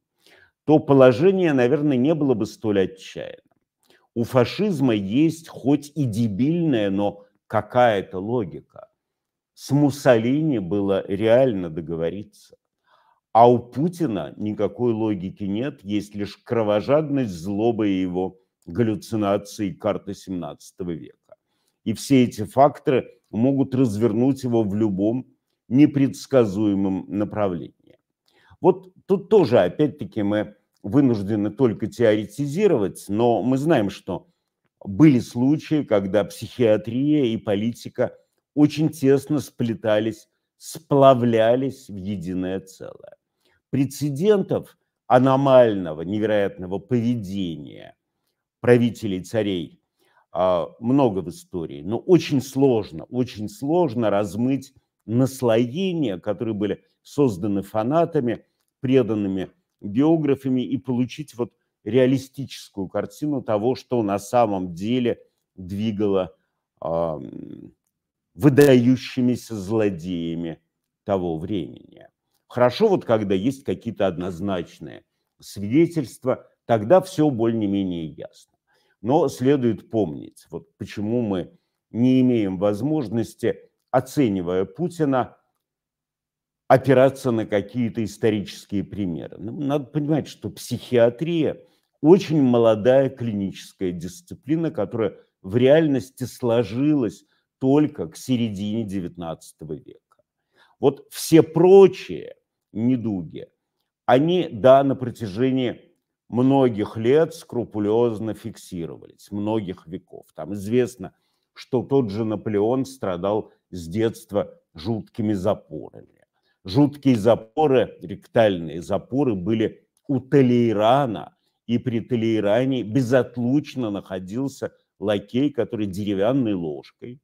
то 0.64 0.78
положение, 0.78 1.52
наверное, 1.52 1.97
не 1.97 2.14
было 2.14 2.35
бы 2.35 2.47
столь 2.47 2.80
отчаянным. 2.80 3.48
У 4.18 4.25
фашизма 4.25 4.94
есть 4.96 5.46
хоть 5.46 5.92
и 5.94 6.04
дебильная, 6.04 6.90
но 6.90 7.25
какая-то 7.46 8.18
логика. 8.18 8.88
С 9.54 9.70
Муссолини 9.70 10.58
было 10.58 11.06
реально 11.06 11.70
договориться. 11.70 12.56
А 13.32 13.48
у 13.48 13.60
Путина 13.60 14.34
никакой 14.37 14.92
логики 14.92 15.44
нет, 15.44 15.84
есть 15.84 16.16
лишь 16.16 16.37
кровожадность, 16.37 17.30
злоба 17.30 17.87
и 17.87 18.00
его 18.00 18.40
галлюцинации 18.66 19.70
карты 19.70 20.14
17 20.14 20.80
века. 20.80 21.37
И 21.84 21.92
все 21.92 22.25
эти 22.25 22.42
факторы 22.44 23.08
могут 23.30 23.72
развернуть 23.72 24.42
его 24.42 24.64
в 24.64 24.75
любом 24.75 25.28
непредсказуемом 25.68 27.04
направлении. 27.06 28.00
Вот 28.60 28.92
тут 29.06 29.28
тоже, 29.28 29.60
опять-таки, 29.60 30.25
мы 30.25 30.56
вынуждены 30.82 31.50
только 31.50 31.87
теоретизировать, 31.87 33.04
но 33.08 33.42
мы 33.42 33.58
знаем, 33.58 33.90
что 33.90 34.28
были 34.85 35.18
случаи, 35.18 35.82
когда 35.82 36.25
психиатрия 36.25 37.26
и 37.26 37.37
политика 37.37 38.16
очень 38.54 38.88
тесно 38.88 39.40
сплетались, 39.40 40.28
сплавлялись 40.56 41.88
в 41.88 41.97
единое 41.97 42.61
целое. 42.61 43.16
Прецедентов 43.70 44.76
аномального, 45.06 46.02
невероятного 46.02 46.78
поведения 46.78 47.97
правителей 48.61 49.23
царей 49.23 49.80
а, 50.32 50.68
много 50.80 51.20
в 51.20 51.28
истории, 51.30 51.82
но 51.82 51.99
очень 51.99 52.42
сложно, 52.42 53.04
очень 53.04 53.49
сложно 53.49 54.11
размыть 54.11 54.75
наслоения, 55.06 56.18
которые 56.18 56.54
были 56.54 56.85
созданы 57.02 57.62
фанатами, 57.62 58.44
преданными 58.80 59.50
биографами, 59.80 60.62
и 60.62 60.76
получить 60.76 61.35
вот 61.37 61.52
реалистическую 61.85 62.88
картину 62.88 63.42
того, 63.42 63.75
что 63.75 64.02
на 64.02 64.18
самом 64.18 64.75
деле 64.75 65.20
двигало 65.54 66.37
э, 66.82 67.18
выдающимися 68.35 69.56
злодеями 69.56 70.61
того 71.04 71.38
времени. 71.38 72.06
Хорошо 72.47 72.88
вот, 72.88 73.04
когда 73.04 73.35
есть 73.35 73.64
какие-то 73.64 74.06
однозначные 74.06 75.04
свидетельства, 75.40 76.47
тогда 76.66 77.00
все 77.00 77.30
более-менее 77.30 78.06
ясно. 78.06 78.52
Но 79.00 79.28
следует 79.28 79.90
помнить, 79.90 80.47
вот 80.50 80.68
почему 80.76 81.23
мы 81.23 81.52
не 81.90 82.20
имеем 82.20 82.58
возможности, 82.58 83.70
оценивая 83.90 84.64
Путина, 84.64 85.37
опираться 86.68 87.30
на 87.30 87.46
какие-то 87.46 88.04
исторические 88.04 88.84
примеры. 88.84 89.37
Ну, 89.38 89.58
надо 89.58 89.87
понимать, 89.87 90.28
что 90.28 90.50
психиатрия 90.50 91.60
очень 92.00 92.42
молодая 92.42 93.08
клиническая 93.08 93.90
дисциплина, 93.90 94.70
которая 94.70 95.16
в 95.42 95.56
реальности 95.56 96.25
сложилась 96.25 97.25
только 97.58 98.06
к 98.06 98.16
середине 98.16 98.84
XIX 98.84 99.38
века. 99.68 100.22
Вот 100.78 101.06
все 101.10 101.42
прочие 101.42 102.37
недуги, 102.72 103.48
они, 104.06 104.48
да, 104.50 104.84
на 104.84 104.94
протяжении 104.94 105.80
многих 106.28 106.97
лет 106.97 107.34
скрупулезно 107.34 108.34
фиксировались, 108.34 109.30
многих 109.30 109.86
веков. 109.86 110.26
Там 110.34 110.54
известно, 110.54 111.14
что 111.54 111.82
тот 111.82 112.10
же 112.10 112.25
Наполеон 112.25 112.84
страдал 112.84 113.52
с 113.71 113.88
детства 113.88 114.54
жуткими 114.75 115.32
запорами. 115.32 116.18
Жуткие 116.69 117.17
запоры, 117.17 117.97
ректальные 118.02 118.83
запоры 118.83 119.35
были 119.35 119.89
у 120.07 120.21
Толейрана, 120.21 121.35
и 121.67 121.78
при 121.78 122.00
Толейране 122.00 122.83
безотлучно 122.83 123.91
находился 123.91 124.75
лакей, 124.99 125.50
который 125.50 125.87
деревянной 125.87 126.52
ложкой 126.52 127.23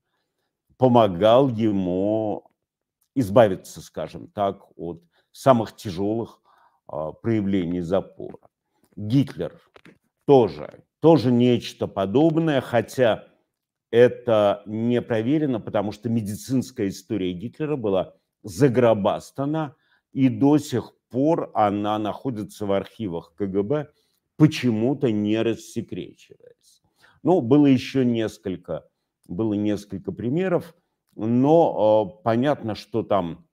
помогал 0.79 1.51
ему 1.51 2.51
избавиться, 3.15 3.83
скажем 3.83 4.29
так, 4.29 4.67
от 4.79 5.03
самых 5.31 5.77
тяжелых 5.77 6.41
а, 6.87 7.13
проявлений 7.13 7.83
запора. 7.83 8.49
Гитлер 8.97 9.61
тоже, 10.27 10.85
тоже 11.01 11.31
нечто 11.31 11.87
подобное, 11.87 12.63
хотя 12.63 13.27
это 13.91 14.63
не 14.65 15.03
проверено, 15.03 15.61
потому 15.61 15.93
что 15.93 16.09
медицинская 16.09 16.89
история 16.89 17.35
Гитлера 17.35 17.77
была 17.77 18.15
загробастана, 18.45 19.75
и 20.13 20.29
до 20.29 20.59
сих 20.59 20.93
пор 21.11 21.51
она 21.55 21.99
находится 21.99 22.67
в 22.67 22.73
архивах 22.73 23.35
КГБ, 23.35 23.89
почему-то 24.37 25.11
не 25.11 25.43
рассекречиваясь. 25.43 26.83
Ну, 27.25 27.41
было 27.41 27.67
еще 27.67 28.05
несколько, 28.05 28.87
было 29.27 29.55
несколько 29.55 30.13
примеров, 30.13 30.77
но 31.17 32.15
э, 32.17 32.23
понятно, 32.23 32.77
что 32.77 33.03
там 33.03 33.45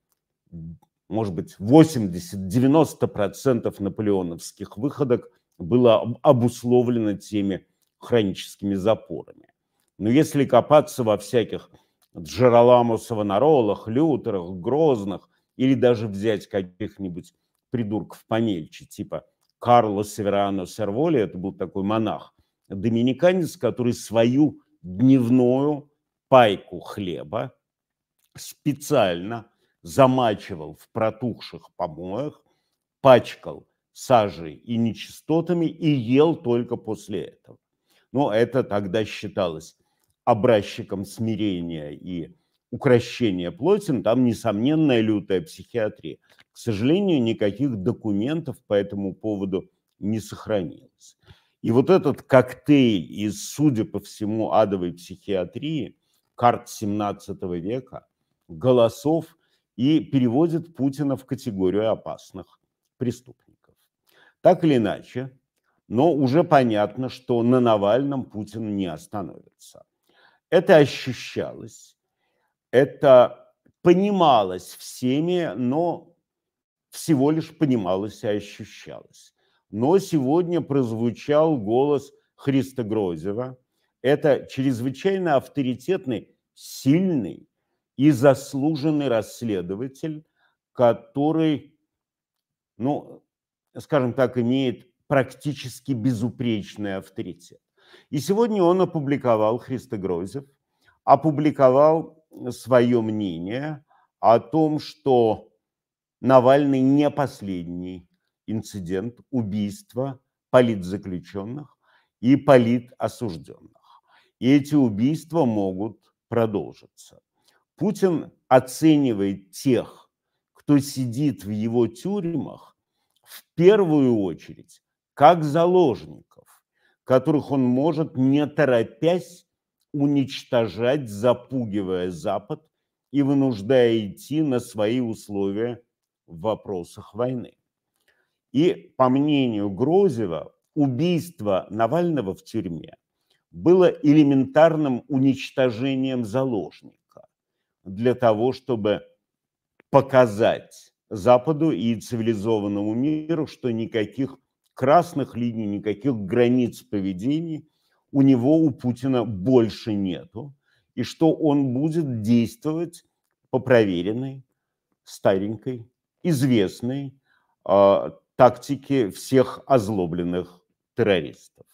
может 1.12 1.34
быть, 1.34 1.56
80-90% 1.60 3.74
наполеоновских 3.78 4.76
выходок 4.78 5.30
было 5.58 6.16
обусловлено 6.22 7.18
теми 7.18 7.66
хроническими 7.98 8.74
запорами. 8.74 9.52
Но 9.98 10.08
если 10.08 10.46
копаться 10.46 11.04
во 11.04 11.18
всяких 11.18 11.70
Джероламу 12.18 12.98
Лютерах, 13.86 14.50
Грозных, 14.50 15.28
или 15.56 15.74
даже 15.74 16.08
взять 16.08 16.46
каких-нибудь 16.46 17.32
придурков 17.70 18.24
помельче, 18.26 18.86
типа 18.86 19.24
Карло 19.58 20.04
Северано 20.04 20.66
Серволи, 20.66 21.20
это 21.20 21.38
был 21.38 21.52
такой 21.52 21.84
монах, 21.84 22.34
доминиканец, 22.68 23.56
который 23.56 23.92
свою 23.92 24.60
дневную 24.82 25.90
пайку 26.28 26.80
хлеба 26.80 27.54
специально 28.36 29.50
замачивал 29.82 30.76
в 30.76 30.88
протухших 30.90 31.68
помоях, 31.76 32.42
пачкал 33.00 33.66
сажей 33.92 34.54
и 34.54 34.76
нечистотами 34.76 35.66
и 35.66 35.90
ел 35.90 36.34
только 36.36 36.76
после 36.76 37.22
этого. 37.22 37.58
Но 38.10 38.32
это 38.32 38.64
тогда 38.64 39.04
считалось 39.04 39.76
образчиком 40.24 41.04
смирения 41.04 41.90
и 41.90 42.34
укращения 42.70 43.50
плоти, 43.50 44.00
там 44.02 44.24
несомненная 44.24 45.00
лютая 45.00 45.42
психиатрия. 45.42 46.18
К 46.52 46.56
сожалению, 46.56 47.22
никаких 47.22 47.76
документов 47.76 48.56
по 48.66 48.74
этому 48.74 49.14
поводу 49.14 49.70
не 49.98 50.20
сохранилось. 50.20 51.16
И 51.60 51.70
вот 51.70 51.90
этот 51.90 52.22
коктейль 52.22 53.12
из, 53.12 53.48
судя 53.50 53.84
по 53.84 54.00
всему, 54.00 54.52
адовой 54.52 54.92
психиатрии, 54.92 55.96
карт 56.34 56.68
17 56.68 57.40
века, 57.42 58.06
голосов 58.48 59.36
и 59.76 60.00
переводит 60.00 60.74
Путина 60.74 61.16
в 61.16 61.24
категорию 61.24 61.90
опасных 61.90 62.60
преступников. 62.96 63.74
Так 64.40 64.64
или 64.64 64.76
иначе, 64.76 65.38
но 65.88 66.12
уже 66.12 66.42
понятно, 66.42 67.08
что 67.08 67.42
на 67.42 67.60
Навальном 67.60 68.24
Путин 68.24 68.76
не 68.76 68.86
остановится. 68.86 69.84
Это 70.52 70.76
ощущалось, 70.76 71.96
это 72.72 73.54
понималось 73.80 74.76
всеми, 74.78 75.50
но 75.56 76.14
всего 76.90 77.30
лишь 77.30 77.56
понималось 77.56 78.22
и 78.22 78.26
ощущалось. 78.28 79.34
Но 79.70 79.98
сегодня 79.98 80.60
прозвучал 80.60 81.56
голос 81.56 82.12
Христа 82.34 82.82
Грозева. 82.82 83.56
Это 84.02 84.46
чрезвычайно 84.46 85.36
авторитетный, 85.36 86.36
сильный, 86.52 87.48
и 87.96 88.10
заслуженный 88.10 89.08
расследователь, 89.08 90.26
который, 90.72 91.78
ну, 92.76 93.24
скажем 93.78 94.12
так, 94.12 94.36
имеет 94.36 94.86
практически 95.06 95.92
безупречный 95.92 96.96
авторитет. 96.96 97.62
И 98.10 98.18
сегодня 98.18 98.62
он 98.62 98.80
опубликовал, 98.80 99.58
Христогрозев, 99.58 100.44
опубликовал 101.04 102.24
свое 102.50 103.00
мнение 103.00 103.84
о 104.20 104.38
том, 104.38 104.78
что 104.78 105.48
Навальный 106.20 106.80
не 106.80 107.10
последний 107.10 108.08
инцидент 108.46 109.18
убийства 109.32 110.20
политзаключенных 110.50 111.76
и 112.20 112.36
политосужденных. 112.36 114.02
И 114.38 114.48
эти 114.48 114.76
убийства 114.76 115.44
могут 115.44 115.98
продолжиться. 116.28 117.20
Путин 117.74 118.30
оценивает 118.46 119.50
тех, 119.50 120.08
кто 120.52 120.78
сидит 120.78 121.42
в 121.42 121.50
его 121.50 121.88
тюрьмах, 121.88 122.76
в 123.24 123.42
первую 123.56 124.18
очередь, 124.20 124.80
как 125.14 125.42
заложников, 125.42 126.31
которых 127.04 127.50
он 127.50 127.62
может, 127.62 128.16
не 128.16 128.46
торопясь, 128.46 129.46
уничтожать, 129.92 131.08
запугивая 131.08 132.10
Запад 132.10 132.62
и 133.10 133.22
вынуждая 133.22 134.06
идти 134.06 134.40
на 134.40 134.58
свои 134.60 135.00
условия 135.00 135.82
в 136.26 136.40
вопросах 136.40 137.14
войны. 137.14 137.54
И, 138.52 138.94
по 138.96 139.08
мнению 139.08 139.70
Грозева, 139.70 140.54
убийство 140.74 141.66
Навального 141.70 142.34
в 142.34 142.42
тюрьме 142.44 142.96
было 143.50 143.86
элементарным 143.86 145.04
уничтожением 145.08 146.24
заложника 146.24 147.28
для 147.84 148.14
того, 148.14 148.52
чтобы 148.52 149.02
показать 149.90 150.92
Западу 151.10 151.70
и 151.70 152.00
цивилизованному 152.00 152.94
миру, 152.94 153.46
что 153.46 153.70
никаких 153.70 154.38
красных 154.74 155.36
линий, 155.36 155.66
никаких 155.66 156.14
границ 156.16 156.82
поведения 156.82 157.62
у 158.10 158.22
него, 158.22 158.58
у 158.58 158.70
Путина 158.70 159.24
больше 159.24 159.94
нету, 159.94 160.54
и 160.94 161.02
что 161.02 161.32
он 161.32 161.72
будет 161.72 162.20
действовать 162.22 163.04
по 163.50 163.58
проверенной, 163.58 164.44
старенькой, 165.04 165.88
известной 166.22 167.18
э, 167.68 168.10
тактике 168.36 169.10
всех 169.10 169.60
озлобленных 169.66 170.60
террористов. 170.94 171.66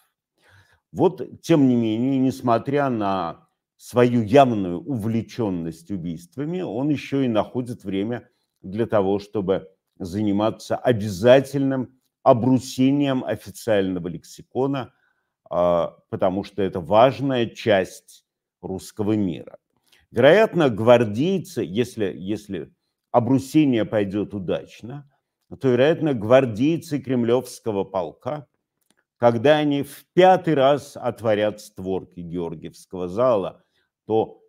Вот, 0.93 1.41
тем 1.43 1.69
не 1.69 1.77
менее, 1.77 2.19
несмотря 2.19 2.89
на 2.89 3.49
свою 3.77 4.23
явную 4.23 4.81
увлеченность 4.81 5.91
убийствами, 5.91 6.61
он 6.61 6.89
еще 6.89 7.25
и 7.25 7.29
находит 7.29 7.85
время 7.85 8.29
для 8.63 8.87
того, 8.87 9.19
чтобы 9.19 9.69
заниматься 9.99 10.77
обязательным 10.77 11.98
обрусением 12.31 13.25
официального 13.25 14.09
лексикона, 14.09 14.93
а, 15.51 15.97
потому 16.11 16.45
что 16.45 16.63
это 16.63 16.81
важная 16.81 17.47
часть 17.47 18.25
русского 18.61 19.13
мира. 19.13 19.59
Вероятно, 20.11 20.71
гвардейцы, 20.71 21.63
если, 21.63 22.13
если 22.17 22.73
обрусение 23.11 23.85
пойдет 23.85 24.35
удачно, 24.35 25.11
то, 25.61 25.69
вероятно, 25.69 26.15
гвардейцы 26.15 26.99
кремлевского 26.99 27.85
полка– 27.85 28.47
когда 29.19 29.57
они 29.57 29.83
в 29.83 30.07
пятый 30.15 30.55
раз 30.55 30.97
отворят 30.97 31.61
створки 31.61 32.21
Георгиевского 32.21 33.09
зала, 33.09 33.65
то 34.07 34.41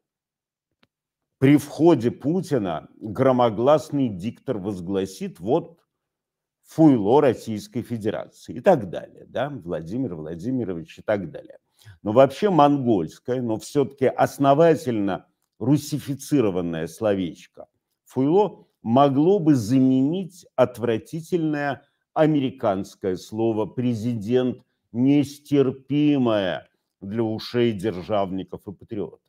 при 1.40 1.58
входе 1.58 2.12
Путина 2.12 2.88
громогласный 3.02 4.10
диктор 4.10 4.60
возгласит 4.60 5.40
вот 5.40 5.79
фуйло 6.70 7.20
Российской 7.20 7.82
Федерации 7.82 8.56
и 8.56 8.60
так 8.62 8.90
далее, 8.92 9.26
да, 9.28 9.50
Владимир 9.50 10.14
Владимирович 10.14 11.00
и 11.00 11.02
так 11.02 11.32
далее. 11.32 11.58
Но 12.04 12.12
вообще 12.12 12.52
монгольское, 12.52 13.42
но 13.42 13.58
все-таки 13.58 14.06
основательно 14.06 15.26
русифицированное 15.58 16.86
словечко 16.86 17.68
фуйло 18.06 18.68
могло 18.84 19.40
бы 19.40 19.56
заменить 19.56 20.46
отвратительное 20.56 21.84
американское 22.14 23.16
слово 23.16 23.66
«президент» 23.66 24.62
нестерпимое 24.92 26.70
для 27.02 27.24
ушей 27.24 27.72
державников 27.74 28.68
и 28.68 28.74
патриотов. 28.74 29.22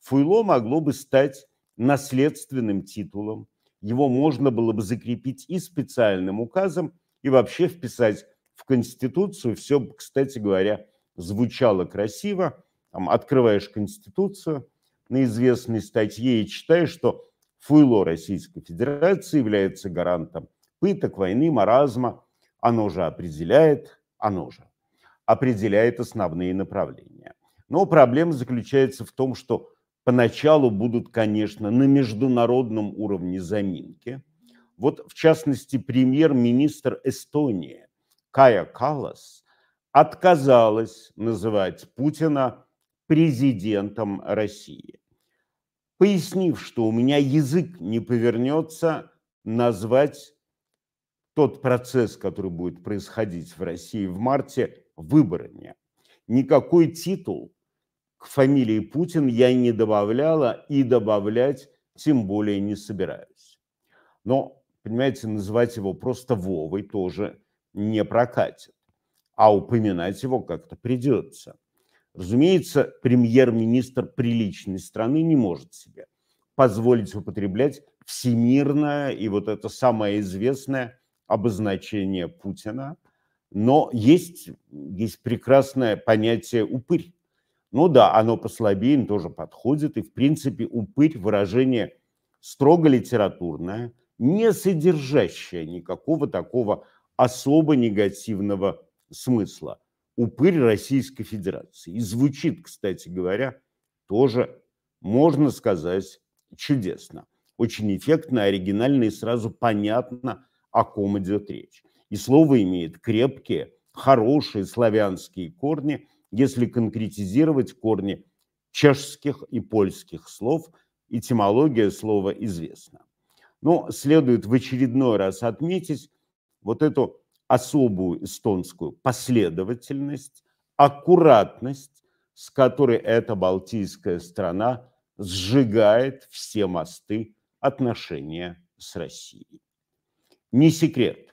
Фуйло 0.00 0.44
могло 0.44 0.80
бы 0.80 0.92
стать 0.92 1.46
наследственным 1.76 2.84
титулом, 2.84 3.48
его 3.84 4.08
можно 4.08 4.50
было 4.50 4.72
бы 4.72 4.80
закрепить 4.80 5.44
и 5.46 5.58
специальным 5.58 6.40
указом, 6.40 6.94
и 7.22 7.28
вообще 7.28 7.68
вписать 7.68 8.24
в 8.54 8.64
Конституцию. 8.64 9.56
Все, 9.56 9.78
кстати 9.78 10.38
говоря, 10.38 10.86
звучало 11.16 11.84
красиво. 11.84 12.64
Там, 12.92 13.10
открываешь 13.10 13.68
Конституцию 13.68 14.66
на 15.10 15.24
известной 15.24 15.82
статье 15.82 16.40
и 16.40 16.46
читаешь, 16.46 16.88
что 16.88 17.24
фуйло 17.58 18.06
Российской 18.06 18.62
Федерации 18.62 19.38
является 19.38 19.90
гарантом 19.90 20.48
пыток, 20.78 21.18
войны, 21.18 21.50
маразма, 21.50 22.24
оно 22.60 22.88
же 22.88 23.04
определяет, 23.04 24.00
оно 24.16 24.50
же 24.50 24.64
определяет 25.26 26.00
основные 26.00 26.54
направления. 26.54 27.34
Но 27.68 27.84
проблема 27.84 28.32
заключается 28.32 29.04
в 29.04 29.12
том, 29.12 29.34
что 29.34 29.73
поначалу 30.04 30.70
будут, 30.70 31.08
конечно, 31.08 31.70
на 31.70 31.84
международном 31.84 32.94
уровне 32.94 33.40
заминки. 33.40 34.22
Вот, 34.76 35.04
в 35.08 35.14
частности, 35.14 35.78
премьер-министр 35.78 37.00
Эстонии 37.04 37.86
Кая 38.30 38.64
Калас 38.64 39.44
отказалась 39.92 41.12
называть 41.16 41.92
Путина 41.94 42.66
президентом 43.06 44.20
России, 44.24 45.00
пояснив, 45.98 46.60
что 46.60 46.86
у 46.86 46.92
меня 46.92 47.18
язык 47.18 47.80
не 47.80 48.00
повернется 48.00 49.12
назвать 49.44 50.34
тот 51.34 51.62
процесс, 51.62 52.16
который 52.16 52.50
будет 52.50 52.82
происходить 52.82 53.56
в 53.56 53.62
России 53.62 54.06
в 54.06 54.18
марте, 54.18 54.84
выборами. 54.96 55.74
Никакой 56.26 56.90
титул 56.92 57.54
к 58.24 58.26
фамилии 58.26 58.80
Путин 58.80 59.26
я 59.26 59.52
не 59.52 59.70
добавляла 59.70 60.64
и 60.70 60.82
добавлять 60.82 61.68
тем 61.94 62.26
более 62.26 62.58
не 62.58 62.74
собираюсь. 62.74 63.58
Но, 64.24 64.62
понимаете, 64.82 65.28
называть 65.28 65.76
его 65.76 65.92
просто 65.92 66.34
Вовой 66.34 66.84
тоже 66.84 67.38
не 67.74 68.02
прокатит, 68.02 68.74
а 69.34 69.54
упоминать 69.54 70.22
его 70.22 70.40
как-то 70.40 70.74
придется. 70.74 71.58
Разумеется, 72.14 72.94
премьер-министр 73.02 74.06
приличной 74.06 74.78
страны 74.78 75.20
не 75.20 75.36
может 75.36 75.74
себе 75.74 76.06
позволить 76.54 77.14
употреблять 77.14 77.82
всемирное 78.06 79.10
и 79.10 79.28
вот 79.28 79.48
это 79.48 79.68
самое 79.68 80.20
известное 80.20 80.98
обозначение 81.26 82.28
Путина, 82.28 82.96
но 83.50 83.90
есть, 83.92 84.48
есть 84.70 85.22
прекрасное 85.22 85.98
понятие 85.98 86.64
«упырь». 86.64 87.12
Ну 87.74 87.88
да, 87.88 88.14
оно 88.14 88.36
послабее, 88.36 88.94
им 88.94 89.08
тоже 89.08 89.30
подходит, 89.30 89.96
и 89.96 90.02
в 90.02 90.12
принципе 90.12 90.64
упырь– 90.64 91.18
выражение 91.18 91.96
строго 92.38 92.88
литературное, 92.88 93.92
не 94.16 94.52
содержащее 94.52 95.66
никакого 95.66 96.28
такого 96.28 96.86
особо 97.16 97.74
негативного 97.74 98.80
смысла. 99.10 99.80
Упырь 100.14 100.60
Российской 100.60 101.24
Федерации. 101.24 101.94
И 101.94 101.98
звучит, 101.98 102.62
кстати 102.62 103.08
говоря, 103.08 103.60
тоже, 104.06 104.62
можно 105.00 105.50
сказать, 105.50 106.20
чудесно. 106.56 107.26
Очень 107.56 107.96
эффектно, 107.96 108.44
оригинально 108.44 109.02
и 109.02 109.10
сразу 109.10 109.50
понятно, 109.50 110.46
о 110.70 110.84
ком 110.84 111.18
идет 111.18 111.50
речь. 111.50 111.82
И 112.08 112.14
слово 112.14 112.62
имеет 112.62 113.00
крепкие, 113.00 113.72
хорошие 113.90 114.64
славянские 114.64 115.50
корни, 115.50 116.06
если 116.34 116.66
конкретизировать 116.66 117.72
корни 117.74 118.24
чешских 118.72 119.44
и 119.50 119.60
польских 119.60 120.28
слов, 120.28 120.68
этимология 121.08 121.90
слова 121.90 122.30
известна. 122.30 123.06
Но 123.62 123.90
следует 123.92 124.44
в 124.44 124.52
очередной 124.52 125.16
раз 125.16 125.44
отметить 125.44 126.10
вот 126.60 126.82
эту 126.82 127.22
особую 127.46 128.24
эстонскую 128.24 128.92
последовательность, 128.92 130.42
аккуратность, 130.76 132.02
с 132.34 132.50
которой 132.50 132.96
эта 132.96 133.36
балтийская 133.36 134.18
страна 134.18 134.90
сжигает 135.16 136.26
все 136.30 136.66
мосты 136.66 137.36
отношения 137.60 138.60
с 138.76 138.96
Россией. 138.96 139.60
Не 140.50 140.70
секрет, 140.70 141.32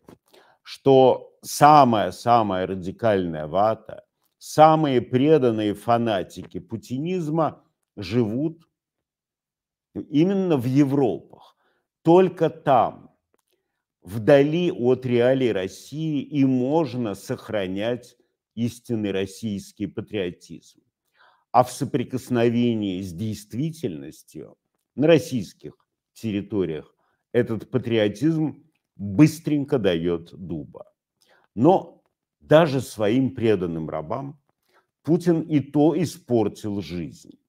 что 0.61 1.35
самая-самая 1.41 2.67
радикальная 2.67 3.47
вата, 3.47 4.05
самые 4.41 5.01
преданные 5.01 5.75
фанатики 5.75 6.59
путинизма 6.59 7.63
живут 7.95 8.67
именно 9.93 10.57
в 10.57 10.65
Европах. 10.65 11.55
Только 12.01 12.49
там, 12.49 13.15
вдали 14.01 14.71
от 14.71 15.05
реалий 15.05 15.51
России, 15.51 16.23
и 16.23 16.43
можно 16.43 17.13
сохранять 17.13 18.17
истинный 18.55 19.11
российский 19.11 19.85
патриотизм. 19.85 20.81
А 21.51 21.63
в 21.63 21.71
соприкосновении 21.71 22.99
с 22.99 23.13
действительностью 23.13 24.57
на 24.95 25.05
российских 25.05 25.73
территориях 26.13 26.95
этот 27.31 27.69
патриотизм 27.69 28.67
быстренько 28.95 29.77
дает 29.77 30.33
дуба. 30.33 30.91
Но 31.53 32.00
даже 32.41 32.81
своим 32.81 33.33
преданным 33.33 33.89
рабам 33.89 34.39
Путин 35.03 35.41
и 35.41 35.59
то 35.59 35.99
испортил 36.01 36.81
жизнь. 36.81 37.39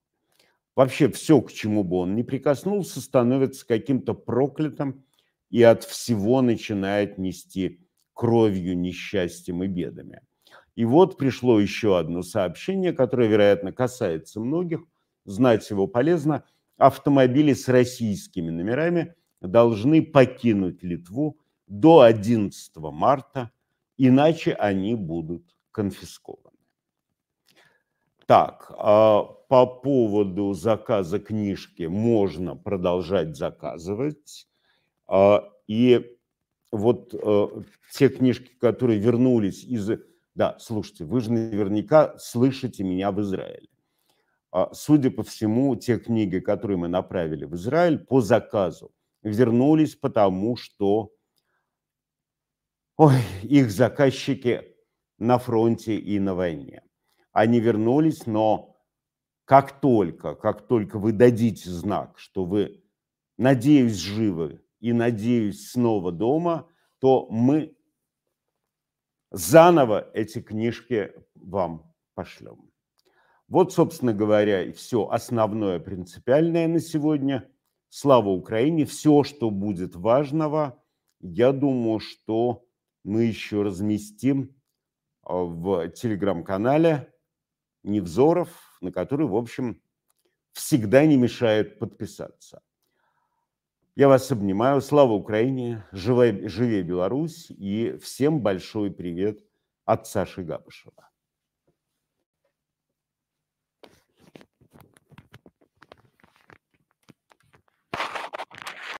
вообще 0.74 1.10
все, 1.10 1.40
к 1.42 1.52
чему 1.52 1.84
бы 1.84 1.96
он 1.96 2.14
ни 2.14 2.22
прикоснулся, 2.22 3.00
становится 3.00 3.66
каким-то 3.66 4.14
проклятым 4.14 5.04
и 5.50 5.62
от 5.62 5.84
всего 5.84 6.40
начинает 6.40 7.18
нести 7.18 7.86
кровью, 8.14 8.78
несчастьем 8.78 9.62
и 9.64 9.66
бедами. 9.66 10.22
И 10.76 10.84
вот 10.84 11.18
пришло 11.18 11.60
еще 11.60 11.98
одно 11.98 12.22
сообщение, 12.22 12.92
которое, 12.92 13.28
вероятно, 13.28 13.72
касается 13.72 14.40
многих. 14.40 14.82
Знать 15.24 15.68
его 15.68 15.86
полезно. 15.86 16.44
Автомобили 16.78 17.52
с 17.52 17.68
российскими 17.68 18.48
номерами 18.48 19.14
должны 19.40 20.02
покинуть 20.02 20.82
Литву 20.82 21.38
до 21.66 22.00
11 22.00 22.76
марта, 22.76 23.50
иначе 23.96 24.52
они 24.52 24.94
будут 24.94 25.44
конфискованы. 25.70 26.58
Так, 28.26 28.72
а 28.78 29.24
по 29.48 29.66
поводу 29.66 30.54
заказа 30.54 31.18
книжки 31.18 31.82
можно 31.82 32.56
продолжать 32.56 33.36
заказывать. 33.36 34.46
А, 35.06 35.48
и 35.66 36.16
вот 36.70 37.14
э, 37.14 37.46
те 37.92 38.08
книжки, 38.08 38.52
которые 38.58 38.98
вернулись 38.98 39.64
из 39.64 39.90
да, 40.34 40.56
слушайте, 40.58 41.04
вы 41.04 41.20
же 41.20 41.30
наверняка 41.32 42.16
слышите 42.18 42.84
меня 42.84 43.12
в 43.12 43.20
Израиле. 43.20 43.68
А, 44.50 44.72
судя 44.72 45.10
по 45.10 45.22
всему, 45.22 45.76
те 45.76 45.98
книги, 45.98 46.38
которые 46.38 46.78
мы 46.78 46.88
направили 46.88 47.44
в 47.44 47.54
Израиль 47.54 47.98
по 47.98 48.20
заказу, 48.20 48.92
вернулись 49.22 49.94
потому, 49.94 50.56
что 50.56 51.10
ой, 52.96 53.16
их 53.42 53.70
заказчики 53.70 54.62
на 55.18 55.38
фронте 55.38 55.96
и 55.96 56.18
на 56.18 56.34
войне. 56.34 56.82
Они 57.32 57.60
вернулись, 57.60 58.26
но 58.26 58.72
как 59.44 59.80
только, 59.80 60.34
как 60.34 60.66
только 60.66 60.98
вы 60.98 61.12
дадите 61.12 61.70
знак, 61.70 62.18
что 62.18 62.44
вы, 62.44 62.82
надеюсь, 63.38 63.96
живы 63.96 64.62
и 64.80 64.92
надеюсь, 64.92 65.70
снова 65.70 66.12
дома, 66.12 66.68
то 66.98 67.26
мы 67.30 67.76
заново 69.30 70.10
эти 70.14 70.40
книжки 70.40 71.12
вам 71.34 71.94
пошлем. 72.14 72.70
Вот, 73.48 73.72
собственно 73.72 74.14
говоря, 74.14 74.62
и 74.62 74.72
все 74.72 75.08
основное 75.08 75.78
принципиальное 75.78 76.68
на 76.68 76.80
сегодня. 76.80 77.48
Слава 77.88 78.30
Украине! 78.30 78.86
Все, 78.86 79.24
что 79.24 79.50
будет 79.50 79.94
важного, 79.94 80.82
я 81.20 81.52
думаю, 81.52 82.00
что 82.00 82.64
мы 83.04 83.24
еще 83.24 83.62
разместим 83.62 84.54
а, 85.22 85.34
в 85.34 85.88
телеграм-канале 85.90 87.12
Невзоров, 87.82 88.48
на 88.80 88.92
который, 88.92 89.26
в 89.26 89.36
общем, 89.36 89.82
всегда 90.52 91.04
не 91.06 91.16
мешает 91.16 91.78
подписаться. 91.78 92.62
Я 93.94 94.08
вас 94.08 94.30
обнимаю. 94.30 94.80
Слава 94.80 95.12
Украине! 95.12 95.84
Живе, 95.92 96.48
живе 96.48 96.82
Беларусь! 96.82 97.50
И 97.50 97.98
всем 98.02 98.40
большой 98.40 98.90
привет 98.90 99.44
от 99.84 100.06
Саши 100.06 100.42
Габышева. 100.42 101.11